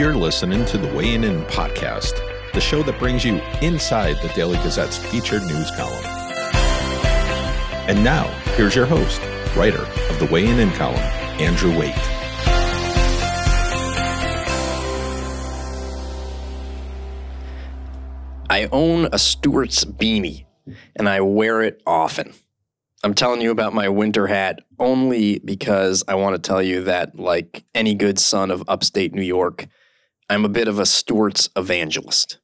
[0.00, 2.14] You're listening to the Weighing In podcast,
[2.54, 6.02] the show that brings you inside the Daily Gazette's featured news column.
[7.86, 8.26] And now,
[8.56, 9.20] here's your host,
[9.54, 10.96] writer of the Weighing In column,
[11.38, 11.94] Andrew Waite.
[18.48, 20.46] I own a Stewart's beanie
[20.96, 22.32] and I wear it often.
[23.04, 27.18] I'm telling you about my winter hat only because I want to tell you that,
[27.18, 29.68] like any good son of upstate New York,
[30.30, 32.38] I'm a bit of a Stewart's evangelist.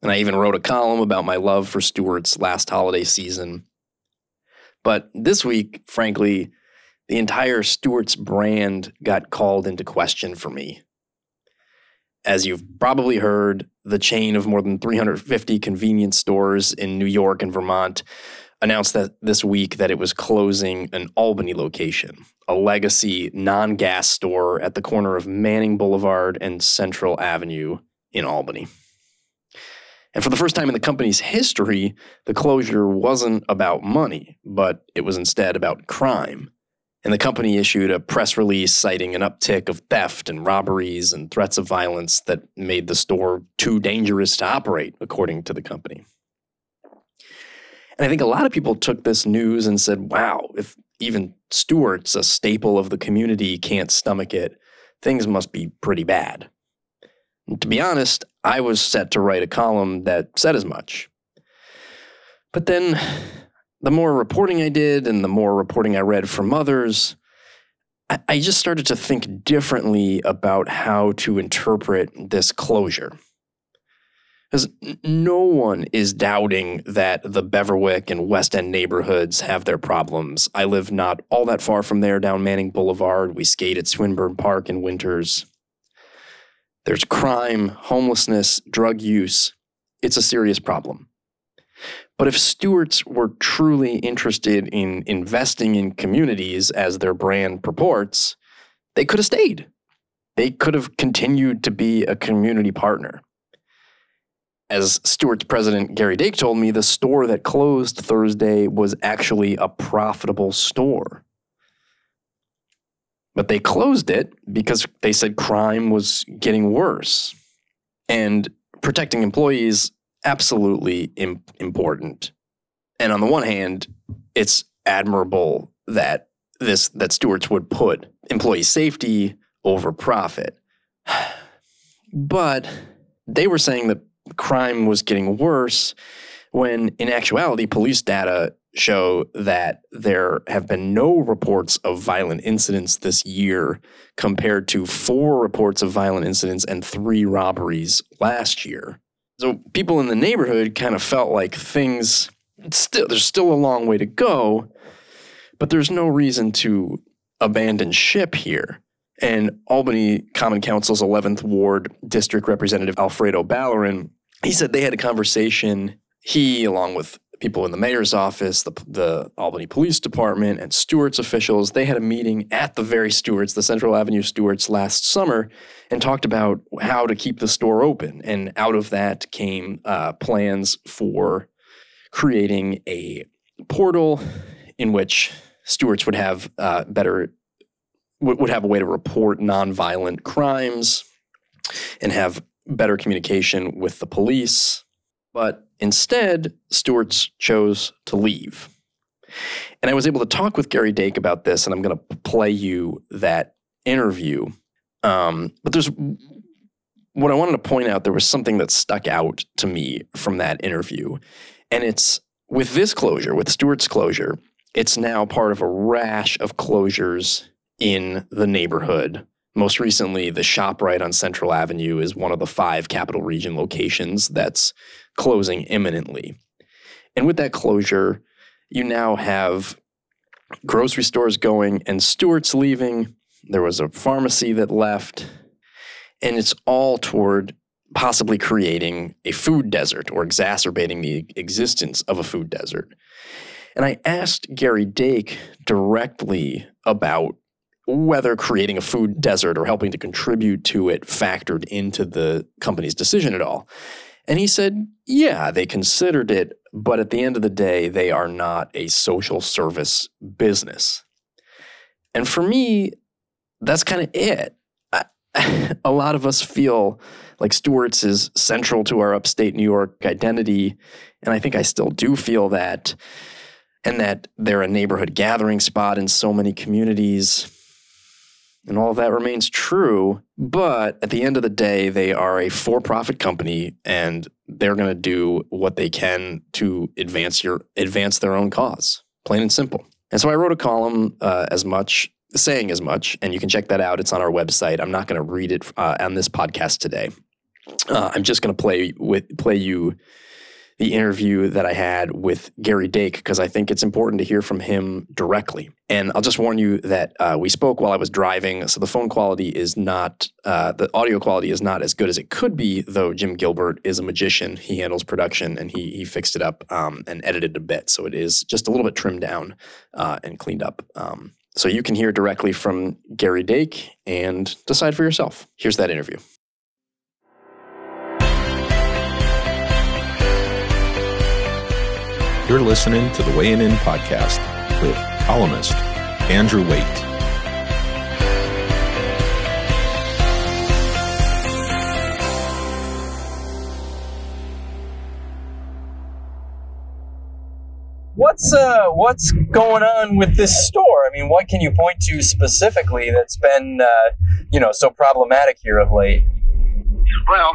[0.00, 3.66] And I even wrote a column about my love for Stewart's last holiday season.
[4.82, 6.50] But this week, frankly,
[7.08, 10.80] the entire Stewart's brand got called into question for me.
[12.24, 17.42] As you've probably heard, the chain of more than 350 convenience stores in New York
[17.42, 18.04] and Vermont
[18.60, 24.60] announced that this week that it was closing an Albany location, a legacy non-gas store
[24.60, 27.78] at the corner of Manning Boulevard and Central Avenue
[28.12, 28.66] in Albany.
[30.14, 31.94] And for the first time in the company's history,
[32.26, 36.50] the closure wasn't about money, but it was instead about crime.
[37.04, 41.30] And the company issued a press release citing an uptick of theft and robberies and
[41.30, 46.04] threats of violence that made the store too dangerous to operate, according to the company.
[47.98, 51.34] And I think a lot of people took this news and said, wow, if even
[51.50, 54.58] Stewart's, a staple of the community, can't stomach it,
[55.02, 56.48] things must be pretty bad.
[57.46, 61.10] And to be honest, I was set to write a column that said as much.
[62.52, 63.00] But then
[63.80, 67.16] the more reporting I did and the more reporting I read from others,
[68.10, 73.12] I, I just started to think differently about how to interpret this closure.
[74.50, 74.68] Because
[75.04, 80.48] no one is doubting that the Beverwyck and West End neighborhoods have their problems.
[80.54, 83.34] I live not all that far from there down Manning Boulevard.
[83.34, 85.44] We skate at Swinburne Park in winters.
[86.86, 89.52] There's crime, homelessness, drug use.
[90.02, 91.08] It's a serious problem.
[92.16, 98.36] But if Stewart's were truly interested in investing in communities as their brand purports,
[98.96, 99.68] they could have stayed.
[100.36, 103.20] They could have continued to be a community partner.
[104.70, 109.68] As Stewart's president Gary Dake told me, the store that closed Thursday was actually a
[109.68, 111.24] profitable store.
[113.34, 117.34] But they closed it because they said crime was getting worse.
[118.08, 118.48] And
[118.82, 119.92] protecting employees,
[120.24, 122.32] absolutely Im- important.
[123.00, 123.86] And on the one hand,
[124.34, 126.28] it's admirable that
[126.60, 130.58] this that Stewart's would put employee safety over profit.
[132.10, 132.66] But
[133.26, 134.00] they were saying that
[134.36, 135.94] crime was getting worse
[136.52, 142.98] when in actuality police data show that there have been no reports of violent incidents
[142.98, 143.80] this year
[144.16, 149.00] compared to four reports of violent incidents and three robberies last year.
[149.40, 152.30] So people in the neighborhood kind of felt like things
[152.72, 154.68] still there's still a long way to go,
[155.58, 157.00] but there's no reason to
[157.40, 158.80] abandon ship here.
[159.20, 164.10] And Albany Common Council's 11th Ward District Representative Alfredo Balarin
[164.44, 165.98] he said they had a conversation.
[166.20, 171.18] He, along with people in the mayor's office, the, the Albany Police Department, and Stewart's
[171.18, 175.48] officials, they had a meeting at the very Stewart's, the Central Avenue Stewart's, last summer,
[175.90, 178.20] and talked about how to keep the store open.
[178.24, 181.48] And out of that came uh, plans for
[182.10, 183.24] creating a
[183.68, 184.20] portal
[184.76, 185.32] in which
[185.64, 187.32] Stewart's would have uh, better
[188.20, 191.04] would have a way to report nonviolent crimes
[192.00, 194.84] and have better communication with the police.
[195.32, 198.68] But instead, Stewart's chose to leave.
[199.82, 202.16] And I was able to talk with Gary Dake about this, and I'm going to
[202.18, 204.46] play you that interview.
[205.02, 205.90] Um, but there's
[207.12, 210.38] what I wanted to point out there was something that stuck out to me from
[210.38, 211.18] that interview.
[211.70, 214.38] And it's with this closure, with Stewart's closure,
[214.74, 217.48] it's now part of a rash of closures
[217.78, 219.26] in the neighborhood
[219.58, 224.28] most recently, the ShopRite on Central Avenue is one of the five Capital Region locations
[224.28, 224.72] that's
[225.16, 226.38] closing imminently.
[227.16, 228.22] And with that closure,
[228.70, 229.78] you now have
[230.64, 233.16] grocery stores going and Stewart's leaving.
[233.44, 235.28] There was a pharmacy that left.
[236.22, 237.54] And it's all toward
[237.94, 242.94] possibly creating a food desert or exacerbating the existence of a food desert.
[243.74, 247.36] And I asked Gary Dake directly about
[247.88, 252.94] whether creating a food desert or helping to contribute to it factored into the company's
[252.94, 253.66] decision at all.
[254.26, 258.10] And he said, yeah, they considered it, but at the end of the day, they
[258.10, 260.06] are not a social service
[260.36, 261.02] business.
[262.12, 262.92] And for me,
[263.62, 264.54] that's kind of it.
[265.84, 267.00] A lot of us feel
[267.40, 270.76] like Stewart's is central to our upstate New York identity.
[271.22, 272.94] And I think I still do feel that.
[273.84, 277.50] And that they're a neighborhood gathering spot in so many communities.
[278.68, 280.22] And all of that remains true.
[280.36, 284.74] But at the end of the day, they are a for profit company and they're
[284.74, 289.52] going to do what they can to advance your advance their own cause, plain and
[289.52, 289.86] simple.
[290.10, 293.48] And so I wrote a column uh, as much saying as much, and you can
[293.48, 294.00] check that out.
[294.00, 294.80] It's on our website.
[294.80, 297.10] I'm not going to read it uh, on this podcast today.
[297.88, 299.96] Uh, I'm just going to play with play you
[300.78, 304.42] the interview that I had with Gary Dake because I think it's important to hear
[304.42, 305.70] from him directly.
[305.88, 308.86] And I'll just warn you that uh, we spoke while I was driving, so the
[308.86, 312.56] phone quality is not, uh, the audio quality is not as good as it could
[312.56, 312.82] be.
[312.82, 316.64] Though Jim Gilbert is a magician, he handles production and he he fixed it up
[316.70, 319.56] um, and edited a bit, so it is just a little bit trimmed down
[319.94, 320.84] uh, and cleaned up.
[320.94, 325.48] Um, so you can hear directly from Gary Dake and decide for yourself.
[325.56, 326.18] Here's that interview.
[332.48, 334.38] You're listening to the Weighing In podcast
[334.80, 334.96] with
[335.26, 335.74] columnist
[336.30, 336.82] Andrew Waite.
[348.14, 350.82] What's uh what's going on with this store?
[351.06, 354.14] I mean, what can you point to specifically that's been uh,
[354.50, 356.24] you know so problematic here of late?
[357.28, 357.52] Well,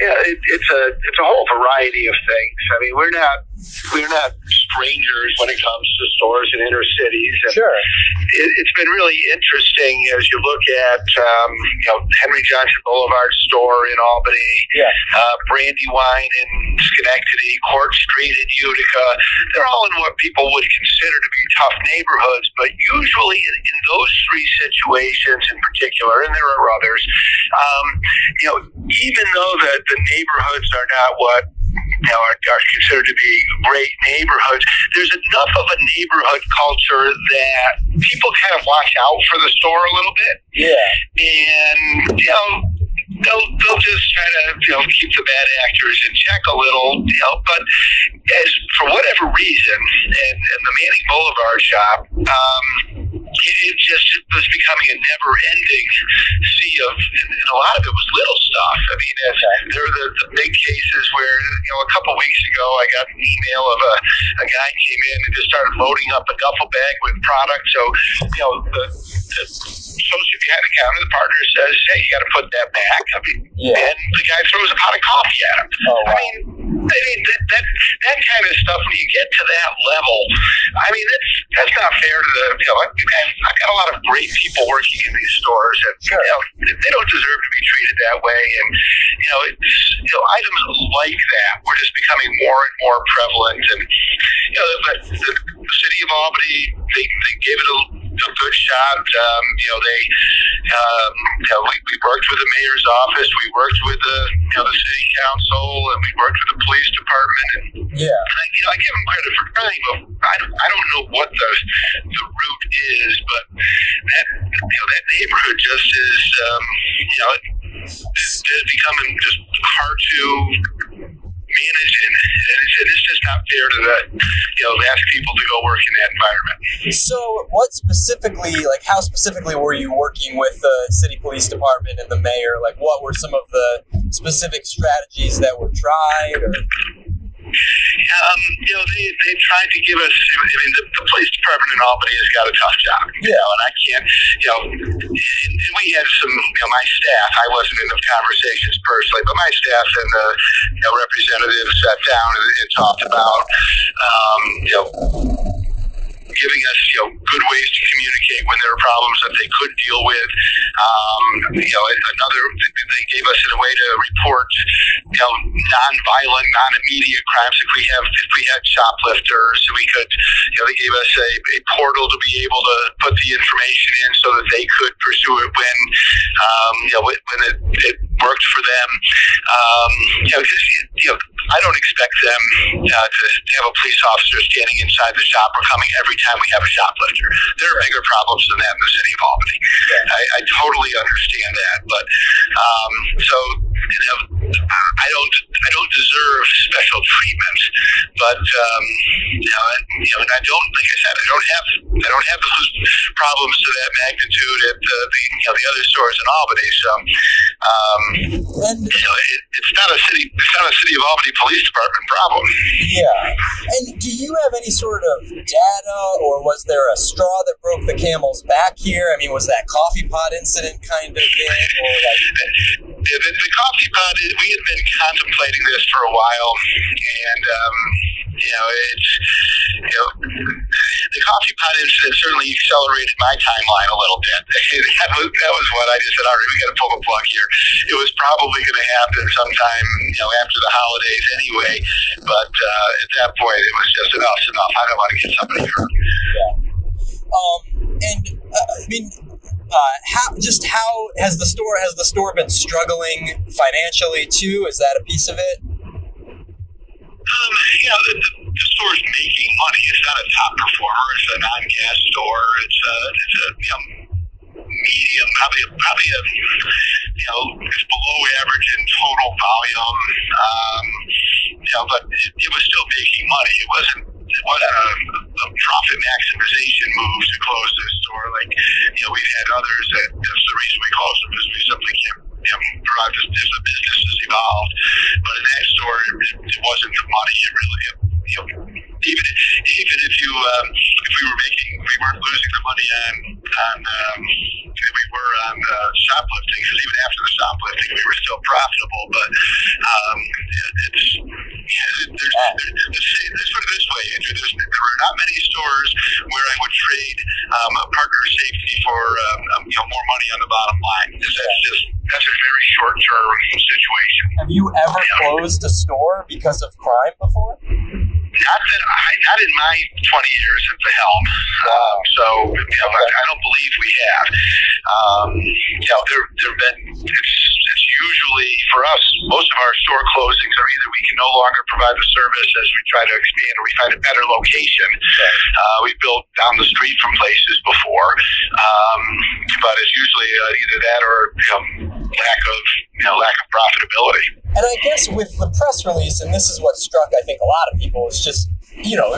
[0.00, 2.58] yeah, it, it's a it's a whole variety of things.
[2.68, 3.48] I mean, we're not
[3.92, 7.34] we're not strangers when it comes to stores in inner cities.
[7.48, 11.50] And sure, it, has been really interesting as you look at um,
[11.80, 18.34] you know Henry Johnson Boulevard store in Albany, yeah, uh, Brandywine in Schenectady, Court Street
[18.34, 19.06] in Utica.
[19.54, 23.76] They're all in what people would consider to be tough neighborhoods, but usually in, in
[23.92, 27.02] those three situations in particular, and there are others,
[27.54, 27.86] um,
[28.40, 28.58] you know,
[28.90, 31.44] even though that the neighborhoods are not what
[31.76, 33.32] you know, are, are, considered to be
[33.64, 34.64] great neighborhoods.
[34.94, 39.80] There's enough of a neighborhood culture that people kind of watch out for the store
[39.80, 40.36] a little bit.
[40.54, 40.88] Yeah.
[41.20, 42.75] And, you know,
[43.22, 47.04] they'll, they'll just try to, you know, keep the bad actors in check a little,
[47.06, 47.62] you know, but
[48.42, 48.48] as
[48.78, 54.98] for whatever reason, and, and the Manning Boulevard shop, um, it just was becoming a
[54.98, 55.86] never ending
[56.40, 58.80] sea of, and a lot of it was little stuff.
[58.92, 59.34] I mean, uh,
[59.72, 63.06] there were the, the big cases where, you know, a couple weeks ago I got
[63.10, 63.94] an email of a,
[64.42, 67.64] a guy came in and just started loading up a duffel bag with product.
[67.72, 67.82] So,
[68.24, 69.44] you know, the, the
[70.46, 73.02] behind the counter, the partner says, hey, you got to put that back.
[73.10, 73.74] I mean, yeah.
[73.74, 75.68] and the guy throws a pot of coffee at him.
[75.90, 76.14] Oh, wow.
[76.14, 76.34] I mean,
[76.86, 77.64] I mean that, that
[78.06, 78.78] that kind of stuff.
[78.86, 80.18] When you get to that level,
[80.78, 82.46] I mean that's that's not fair to the.
[82.62, 82.78] You know,
[83.26, 86.20] I've got a lot of great people working in these stores, and sure.
[86.20, 88.42] you know, they don't deserve to be treated that way.
[88.42, 90.62] And you know, it's, you know, items
[91.04, 93.62] like that were just becoming more and more prevalent.
[93.62, 96.60] And you know, the, the, the city of Albany,
[96.94, 98.98] they, they gave it a a good shot.
[98.98, 100.00] Um, you know, they,
[100.66, 104.54] um, you know, we, we worked with the mayor's office, we worked with the, you
[104.58, 105.64] know, the city council,
[105.94, 107.50] and we worked with the police department.
[107.54, 107.64] And,
[107.96, 110.66] yeah, and I, you know, I give them credit for trying, but I don't, I
[110.70, 111.50] don't know what the
[112.06, 112.66] the route
[113.06, 116.20] is, but that, you know, that neighborhood just is,
[116.50, 116.64] um,
[116.98, 117.30] you know,
[117.86, 118.02] it's
[118.42, 120.20] just becoming just hard to
[121.56, 122.14] manage and,
[122.76, 126.10] it's just not fair to the you know ask people to go work in that
[126.12, 126.94] environment.
[126.94, 127.18] So
[127.50, 132.20] what specifically like how specifically were you working with the city police department and the
[132.20, 132.56] mayor?
[132.62, 136.52] Like what were some of the specific strategies that were tried or
[137.46, 141.70] um, you know, they, they tried to give us, I mean, the, the police department
[141.76, 143.38] in Albany has got a tough job, you Yeah.
[143.38, 144.04] know, and I can't,
[144.42, 148.76] you know, and we had some, you know, my staff, I wasn't in the conversations
[148.84, 150.26] personally, but my staff and the,
[150.76, 153.40] you know, representatives sat down and, and talked about,
[154.00, 154.86] um, you know,
[156.40, 159.72] giving us you know good ways to communicate when there are problems that they could
[159.80, 160.30] deal with.
[160.76, 161.24] Um,
[161.60, 164.48] you know, another they gave us a way to report
[165.12, 167.56] you know non-violent, non-immediate crimes.
[167.60, 171.30] If we have if we had shoplifters, we could you know they gave us a,
[171.30, 175.36] a portal to be able to put the information in so that they could pursue
[175.44, 175.78] it when
[176.40, 177.56] um, you know when it,
[177.92, 178.88] it worked for them.
[179.46, 179.92] Um,
[180.24, 181.18] you know, you know,
[181.50, 182.42] I don't expect them
[182.86, 183.22] uh, to
[183.60, 186.70] have a police officer standing inside the shop or coming every time we have a
[186.70, 187.28] shoplifter.
[187.58, 189.58] There are bigger problems than that in the city of Albany.
[190.10, 192.04] I, I totally understand that, but
[192.54, 193.38] um, so
[193.86, 194.18] you know,
[194.50, 197.60] I don't I don't deserve special treatment,
[198.18, 198.84] but um,
[199.38, 201.66] you know, and, you know, and I don't like I said, I don't have
[202.02, 202.66] I don't have those
[203.20, 206.68] problems to that magnitude at uh, the you know the other stores in Albany.
[206.76, 206.90] So,
[207.66, 208.02] um,
[208.66, 211.64] And you know, it, it's not a city it's not a city of Albany Police
[211.66, 212.44] Department problem.
[212.86, 213.36] yeah.
[213.76, 217.86] And do you have any sort of data, or was there a straw that broke
[217.86, 219.12] the camel's back here?
[219.12, 222.22] I mean, was that coffee pot incident kind of thing, or like?
[223.06, 226.52] the, the, the coffee pot, we had been contemplating this for a while,
[227.28, 227.76] and um,
[228.36, 228.66] you know,
[228.96, 229.10] it's
[229.76, 234.40] you know, the coffee pot incident certainly accelerated my timeline a little bit.
[235.00, 236.26] that was that was what I just said.
[236.26, 237.48] All right, we got to pull the plug here.
[237.92, 241.74] It was probably going to happen sometime, you know, after the holidays anyway.
[242.24, 244.40] But uh, at that point, it was just enough.
[244.48, 244.72] Enough.
[244.76, 245.92] I don't want to get somebody hurt.
[245.92, 246.52] Yeah.
[247.26, 247.60] Um,
[248.00, 249.10] and uh, I mean,
[249.70, 254.66] uh, how just how has the store has the store been struggling financially too?
[254.68, 255.58] Is that a piece of it?
[257.26, 258.14] Um, you know, the,
[258.54, 259.82] the, store's making money.
[259.90, 261.06] It's not a top performer.
[261.18, 262.46] It's a non-gas store.
[262.62, 263.82] It's a, it's a you know,
[264.62, 269.98] medium, probably a, probably a, you know, it's below average in total volume.
[270.38, 270.86] Um,
[271.66, 273.54] you know, but it, it was still making money.
[273.58, 274.02] It wasn't.
[274.26, 275.25] It wasn't a
[275.56, 278.26] profit maximization move to close this store.
[278.42, 281.62] Like, you know, we've had others that that's the reason we closed them is we
[281.66, 284.72] simply can't you know, provide this the business has evolved.
[285.24, 286.14] But in that store, it,
[286.46, 287.36] it wasn't the money.
[287.42, 287.82] It really,
[288.26, 288.46] you know,
[289.02, 289.26] even
[289.66, 293.14] even if you um, if we were making, we weren't losing the money on
[293.46, 294.20] on um,
[294.76, 299.04] we were on uh, shoplifting because even after the shoplifting, we were still profitable.
[299.10, 301.10] But um, it, it's
[301.66, 302.34] yeah, there's, there's,
[302.88, 304.34] let's say, let's put it this way, Andrew.
[304.38, 305.90] There's, there are not many stores
[306.30, 307.18] where I would trade
[307.50, 311.10] um, a partner safety for um, you know more money on the bottom line.
[311.18, 311.82] That's just
[312.12, 314.24] that's a very short term situation.
[314.38, 317.58] Have you ever closed a store because of crime before?
[318.36, 321.24] Not that I, not in my 20 years at the helm.
[321.66, 324.26] Um, so you know, I, I don't believe we have.
[324.86, 326.78] Um, you know, there there've been.
[327.00, 329.04] It's, it's usually for us.
[329.26, 332.68] Most of our store closings are either we can no longer provide the service as
[332.70, 334.88] we try to expand, or we find a better location.
[334.94, 338.10] Uh, we built down the street from places before,
[338.54, 339.02] um,
[339.60, 341.62] but it's usually uh, either that or you know,
[342.06, 342.60] lack of
[342.96, 344.26] you know lack of profitability.
[344.56, 347.44] And I guess with the press release, and this is what struck, I think, a
[347.44, 349.12] lot of people, is just, you know,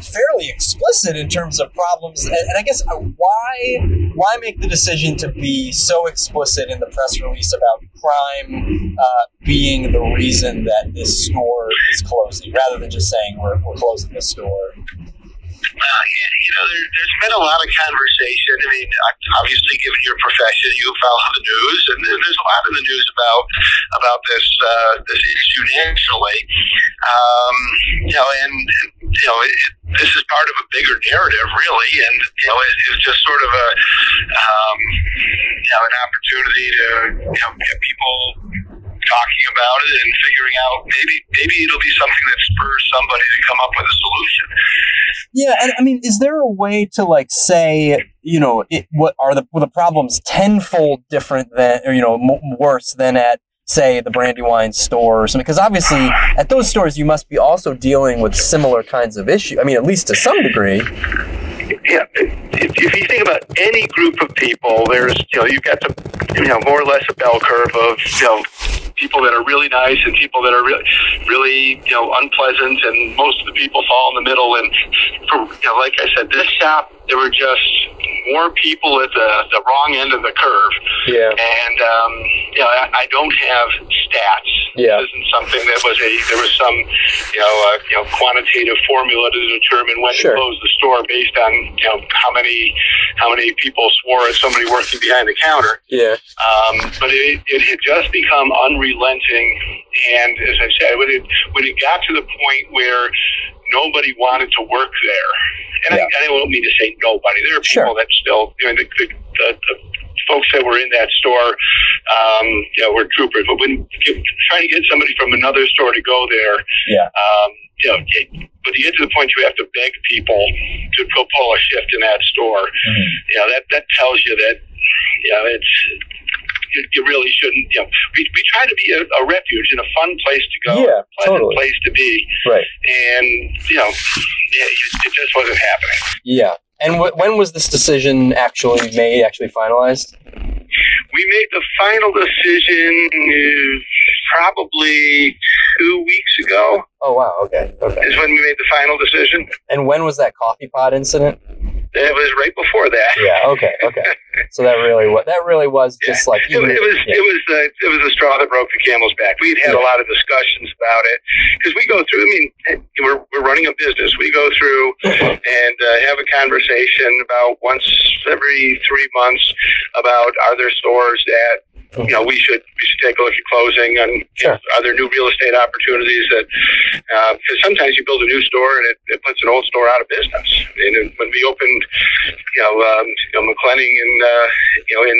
[0.00, 2.24] fairly explicit in terms of problems.
[2.24, 6.80] And, and I guess uh, why why make the decision to be so explicit in
[6.80, 9.04] the press release about crime uh,
[9.44, 14.12] being the reason that this store is closing, rather than just saying we're, we're closing
[14.12, 14.72] the store?
[15.76, 18.54] Uh, yeah, you know, there, there's been a lot of conversation.
[18.64, 18.88] I mean,
[19.36, 23.06] obviously, given your profession, you follow the news, and there's a lot in the news
[23.12, 23.44] about
[24.00, 26.38] about this uh, this issue nationally.
[27.04, 27.56] Um,
[28.08, 28.54] you know, and
[29.04, 29.56] you know, it,
[30.00, 33.42] this is part of a bigger narrative, really, and you know, it, it's just sort
[33.44, 33.68] of a
[34.32, 34.78] um,
[35.60, 36.88] you know an opportunity to
[37.28, 38.16] you know get people
[39.06, 43.38] talking about it and figuring out maybe maybe it'll be something that spurs somebody to
[43.48, 44.46] come up with a solution.
[45.32, 49.14] Yeah, and I mean, is there a way to like say, you know, it, what
[49.20, 54.00] are the the problems tenfold different than, or you know, m- worse than at say
[54.00, 55.44] the Brandywine store or something?
[55.44, 59.58] Because obviously, at those stores, you must be also dealing with similar kinds of issues.
[59.58, 60.80] I mean, at least to some degree.
[61.88, 65.80] Yeah, if, if you think about any group of people, there's you know you've got
[65.80, 65.94] the
[66.34, 68.42] you know more or less a bell curve of you know
[68.96, 70.84] people that are really nice and people that are really
[71.28, 74.56] really you know unpleasant, and most of the people fall in the middle.
[74.56, 74.70] And
[75.30, 77.66] for you know, like I said, this shop there were just
[78.32, 80.74] more people at the the wrong end of the curve.
[81.06, 81.30] Yeah.
[81.30, 82.12] And um,
[82.52, 84.52] you know, I, I don't have stats.
[84.74, 84.98] Yeah.
[85.00, 86.76] This isn't something that was a there was some
[87.32, 90.32] you know uh, you know quantitative formula to determine when Sure.
[90.32, 92.74] to close the store based on you know how many
[93.16, 95.80] how many people swore at somebody working behind the counter.
[95.88, 96.16] Yeah.
[96.40, 99.48] Um, but it, it had just become unrelenting,
[100.20, 103.10] and as I said, when it when it got to the point where
[103.72, 105.32] nobody wanted to work there,
[105.90, 107.40] and, I, I don't mean to say nobody.
[107.48, 107.84] There are Sure.
[107.84, 109.74] people that still, you know, the, the, the, the
[110.28, 113.44] folks that were in that store, um, you know, were troopers.
[113.46, 116.56] But when get, trying to get somebody from another store to go there,
[116.86, 117.06] Yeah.
[117.06, 120.42] um, you know, it, but you get to the point you have to beg people
[120.98, 122.60] to go pull a shift in that store.
[122.66, 123.08] Mm-hmm.
[123.30, 124.58] You know, that that tells you that,
[125.22, 125.72] you know, it's
[126.74, 127.66] you, you really shouldn't.
[127.72, 130.58] You know, we we try to be a, a refuge and a fun place to
[130.68, 131.54] go, Yeah, a pleasant totally.
[131.56, 132.66] place to be, Right.
[133.08, 133.26] and
[133.70, 135.98] you know, yeah, it, it just wasn't happening.
[136.24, 136.54] Yeah.
[136.80, 139.22] And wh- when was this decision actually made?
[139.24, 140.12] Actually finalized?
[141.12, 143.78] We made the final decision uh,
[144.34, 145.38] probably
[145.78, 146.82] two weeks ago.
[147.02, 147.32] Oh wow.
[147.44, 147.74] Okay.
[147.80, 148.00] Okay.
[148.00, 149.48] Is when we made the final decision.
[149.70, 151.40] And when was that coffee pot incident?
[151.96, 153.12] It was right before that.
[153.20, 153.48] Yeah.
[153.56, 153.74] Okay.
[153.82, 154.04] Okay.
[154.50, 157.16] so that really was that really was just like It, was- it was yeah.
[157.16, 159.40] it was the it was the straw that broke the camel's back.
[159.40, 161.18] We'd had a lot of discussions about it
[161.58, 162.22] because we go through.
[162.22, 162.46] I mean,
[163.00, 164.12] we're we're running a business.
[164.18, 167.84] We go through and uh, have a conversation about once
[168.30, 169.54] every three months
[169.98, 171.65] about are there stores that
[171.98, 174.52] you know we should we should take a look at closing and Sure.
[174.52, 176.44] are there new real estate opportunities that
[177.32, 180.00] because sometimes you build a new store and it, it puts an old store out
[180.00, 180.48] of business.
[180.76, 181.82] And when we opened,
[182.54, 184.46] you know, um, you know McClellan and uh,
[184.88, 185.18] you know in,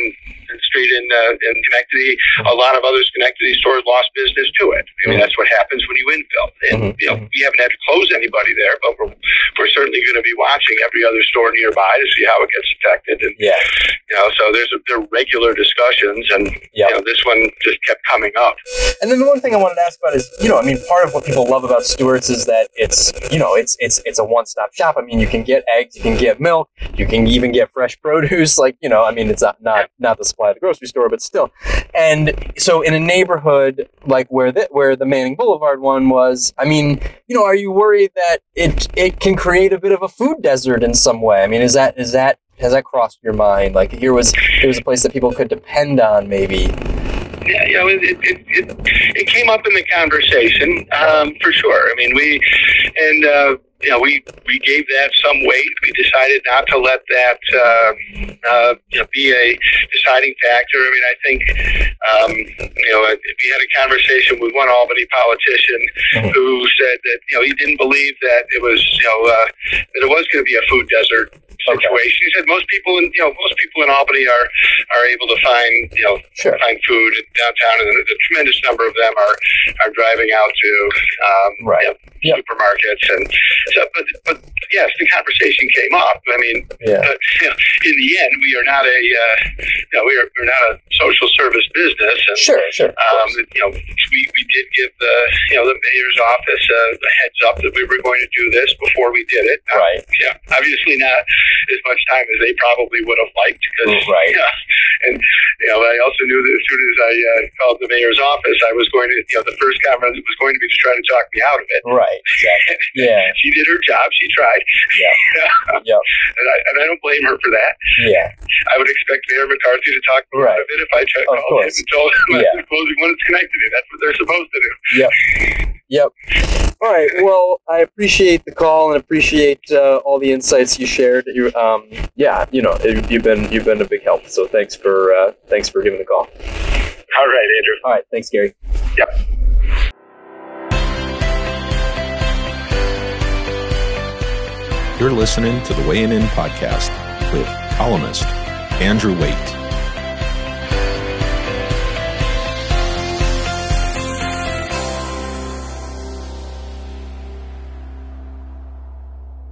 [0.50, 4.72] in Street in uh, in Schenectady, a lot of other Schenectady stores lost business to
[4.72, 4.84] it.
[5.06, 5.22] I mean Mhm.
[5.22, 6.48] that's what happens when you infill.
[6.70, 9.12] And Mhm, you know we haven't had to close anybody there, but we're
[9.58, 12.68] we're certainly going to be watching every other store nearby to see how it gets
[12.76, 13.16] affected.
[13.22, 13.54] And yeah.
[14.10, 16.88] you know, so there's a, there are regular discussions, and Yeah.
[16.88, 18.56] you know this one just kept coming up.
[19.02, 20.78] And then the one thing I wanted to ask about is, you know, I mean,
[20.88, 24.18] part of what people love about Stewart's is that it's, you know, it's it's it's
[24.18, 24.96] a one-stop shop.
[24.98, 27.98] I mean, you can get eggs, you can get milk, you can even get fresh
[28.00, 28.56] produce.
[28.66, 31.08] Like, you know, I mean, it's not not, not the supply of the grocery store,
[31.08, 31.50] but still.
[31.94, 36.64] And so, in a neighborhood like where the where the Manning Boulevard one was, I
[36.66, 40.08] mean, you know, are you worried that it it can create a bit of a
[40.08, 41.42] food desert in some way?
[41.42, 43.74] I mean, is that is that has that crossed your mind?
[43.74, 46.68] Like, here was here was a place that people could depend on, maybe.
[47.46, 48.76] Yeah, you know, it, it, it, it,
[49.14, 51.90] it came up in the conversation um, for sure.
[51.90, 52.40] I mean, we
[52.96, 55.72] and uh, you know we we gave that some weight.
[55.82, 57.92] We decided not to let that uh,
[58.48, 59.58] uh, you know, be a
[59.92, 60.78] deciding factor.
[60.78, 61.40] I mean, I think
[62.12, 62.32] um,
[62.76, 65.80] you know we had a conversation with one Albany politician
[66.16, 66.32] Mhm.
[66.32, 70.02] who said that you know he didn't believe that it was you know uh, that
[70.02, 71.32] it was going to be a food desert
[71.66, 71.82] Okay.
[71.82, 72.18] situation.
[72.22, 74.46] He said most people in you know most people in Albany are
[74.94, 76.56] are able to find you know Sure.
[76.58, 79.34] find food in downtown, and a, tremendous number of them are
[79.84, 80.70] are driving out to
[81.28, 81.82] um, Right.
[81.82, 81.96] you know.
[82.34, 83.24] Supermarkets and
[83.74, 83.80] so.
[83.94, 84.36] But but
[84.72, 86.18] yes, the conversation came up.
[86.32, 87.00] I mean, Yeah.
[87.06, 90.26] but, you know, in the end, we are not a uh, you know we are
[90.38, 92.62] we're not a social service business, and Sure.
[92.72, 92.90] Sure.
[92.96, 95.14] um, you know, we, we did give the
[95.50, 98.44] you know the mayor's office a, a heads up that we were going to do
[98.50, 99.60] this before we did it.
[99.72, 100.02] Uh, Right.
[100.20, 104.32] Yeah, obviously not as much time as they probably would have liked because Right.
[104.34, 107.88] yeah, and you know I also knew that as soon as I uh, called the
[107.92, 110.68] mayor's office, I was going to you know the first conference was going to be
[110.68, 111.82] to try to talk me out of it.
[111.86, 112.15] Right.
[112.24, 112.76] Exactly.
[112.96, 113.20] Yeah.
[113.36, 114.06] She did her job.
[114.12, 114.60] She tried.
[115.00, 115.12] Yeah.
[115.86, 116.00] Yep.
[116.38, 117.72] and, I, and I don't blame her for that.
[118.00, 118.32] Yeah.
[118.74, 120.58] I would expect Mayor McCarthy to talk me Right.
[120.58, 121.78] of it if I tried Of called him course.
[121.78, 122.58] and told him Yeah.
[122.58, 123.70] I'm closing when it's connected to.
[123.72, 124.70] That's what they're supposed to do.
[124.98, 125.10] Yep.
[125.88, 126.76] Yep.
[126.82, 127.10] All right.
[127.22, 131.24] Well, I appreciate the call and appreciate uh, all the insights you shared.
[131.26, 134.26] You, um, yeah, you know, it, you've been you've been a big help.
[134.28, 136.26] So thanks for uh, thanks for giving the call.
[137.18, 137.74] All right, Andrew.
[137.84, 138.04] All right.
[138.10, 138.54] Thanks, Gary.
[138.98, 139.08] Yep.
[144.98, 146.88] You're listening to the Weighing In podcast
[147.30, 148.24] with columnist
[148.80, 149.34] Andrew Waite.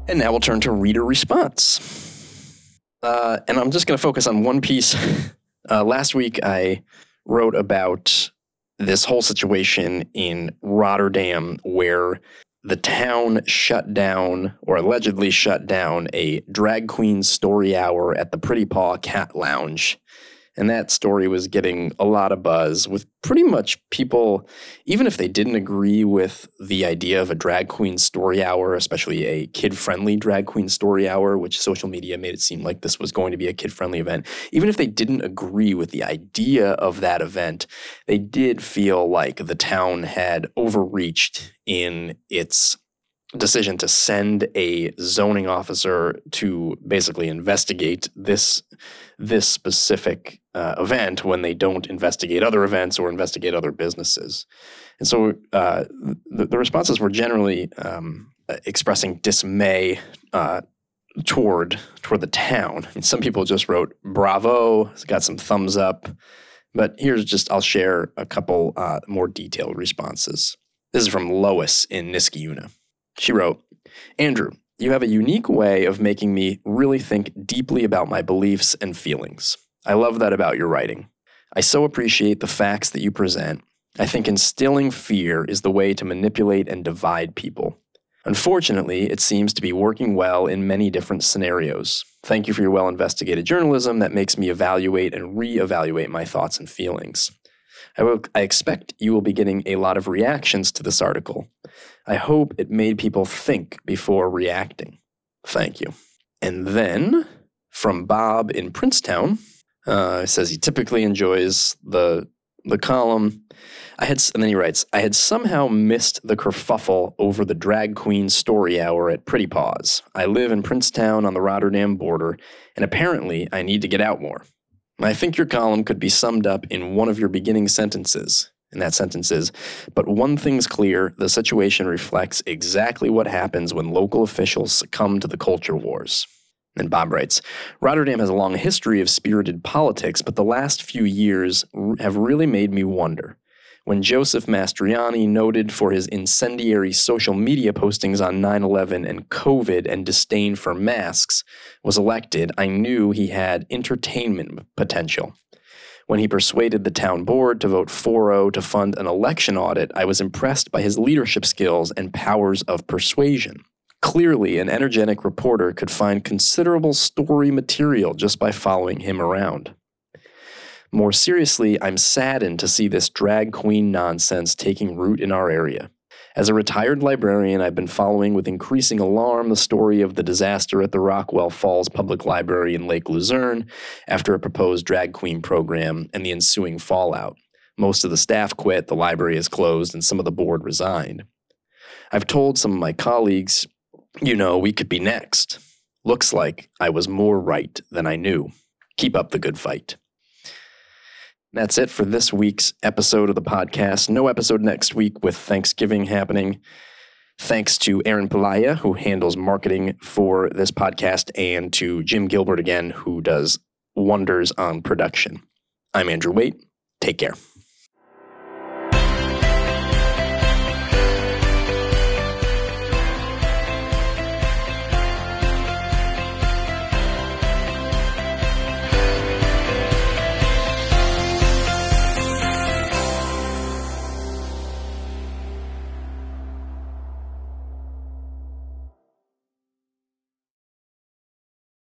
[0.09, 2.81] And now we'll turn to reader response.
[3.03, 4.97] Uh, and I'm just going to focus on one piece.
[5.71, 6.83] Uh, last week, I
[7.25, 8.31] wrote about
[8.79, 12.21] this whole situation in Rotterdam where
[12.65, 18.39] the town shut down or allegedly shut down a drag queen story hour at the
[18.39, 19.99] Pretty Paw Cat Lounge.
[20.57, 24.49] And that story was getting a lot of buzz with pretty much people,
[24.87, 29.25] even if they didn't agree with the idea of a drag queen story hour, especially
[29.25, 33.01] a kid friendly drag queen story hour, which social media made it seem like this
[33.01, 34.27] was going to be a kid friendly event.
[34.53, 37.67] Even if they didn't agree with the idea of that event,
[38.07, 42.77] they did feel like the town had overreached in its
[43.37, 48.63] decision to send a zoning officer to basically investigate this
[49.19, 54.47] this specific uh, event when they don't investigate other events or investigate other businesses.
[54.99, 55.85] And so uh,
[56.31, 58.33] the, the responses were generally um,
[58.65, 59.99] expressing dismay
[60.33, 60.63] uh,
[61.25, 62.87] toward toward the town.
[62.95, 66.09] And some people just wrote "Bravo," got some thumbs up.
[66.75, 70.57] But here's just I'll share a couple uh, more detailed responses.
[70.93, 72.71] This is from Lois in Niskayuna.
[73.19, 73.63] She wrote,
[74.19, 78.75] Andrew, you have a unique way of making me really think deeply about my beliefs
[78.81, 79.57] and feelings.
[79.87, 81.09] I love that about your writing.
[81.55, 83.63] I so appreciate the facts that you present.
[83.99, 87.79] I think instilling fear is the way to manipulate and divide people.
[88.25, 92.05] Unfortunately, it seems to be working well in many different scenarios.
[92.23, 96.59] Thank you for your well investigated journalism that makes me evaluate and re-evaluate my thoughts
[96.59, 97.31] and feelings.
[97.99, 101.47] I, will, I expect you will be getting a lot of reactions to this article.
[102.07, 104.99] I hope it made people think before reacting.
[105.47, 105.93] Thank you.
[106.41, 107.27] And then
[107.71, 109.39] from Bob in Princetown,
[109.87, 112.29] uh, says he typically enjoys the
[112.65, 113.43] the column.
[113.99, 117.95] I had, and then he writes, I had somehow missed the kerfuffle over the drag
[117.95, 120.03] queen story hour at Pretty Paws.
[120.15, 122.37] I live in Princetown on the Rotterdam border,
[122.75, 124.45] and apparently I need to get out more.
[125.01, 128.51] I think your column could be summed up in one of your beginning sentences.
[128.73, 129.53] And that sentence is,
[129.95, 135.29] but one thing's clear the situation reflects exactly what happens when local officials succumb to
[135.29, 136.27] the culture wars.
[136.77, 137.41] And Bob writes
[137.81, 141.65] Rotterdam has a long history of spirited politics, but the last few years
[142.01, 143.37] have really made me wonder.
[143.87, 149.87] When Joseph Mastroianni, noted for his incendiary social media postings on 9 11 and COVID
[149.87, 151.45] and disdain for masks,
[151.83, 155.35] was elected, I knew he had entertainment potential.
[156.07, 159.91] When he persuaded the town board to vote 4 0 to fund an election audit,
[159.95, 163.65] I was impressed by his leadership skills and powers of persuasion.
[164.05, 169.75] Clearly, an energetic reporter could find considerable story material just by following him around.
[170.93, 175.91] More seriously, I'm saddened to see this drag queen nonsense taking root in our area.
[176.37, 180.83] As a retired librarian, I've been following with increasing alarm the story of the disaster
[180.83, 183.67] at the Rockwell Falls Public Library in Lake Luzerne
[184.07, 187.39] after a proposed drag queen program and the ensuing fallout.
[187.79, 191.25] Most of the staff quit, the library is closed, and some of the board resigned.
[192.13, 193.67] I've told some of my colleagues
[194.21, 195.59] you know, we could be next.
[196.05, 198.51] Looks like I was more right than I knew.
[198.97, 199.97] Keep up the good fight.
[201.53, 204.09] That's it for this week's episode of the podcast.
[204.11, 206.61] No episode next week with Thanksgiving happening.
[207.39, 212.91] Thanks to Aaron Pelaya, who handles marketing for this podcast, and to Jim Gilbert again,
[212.91, 213.59] who does
[213.97, 215.43] wonders on production.
[215.93, 216.65] I'm Andrew Waite.
[217.01, 217.35] Take care.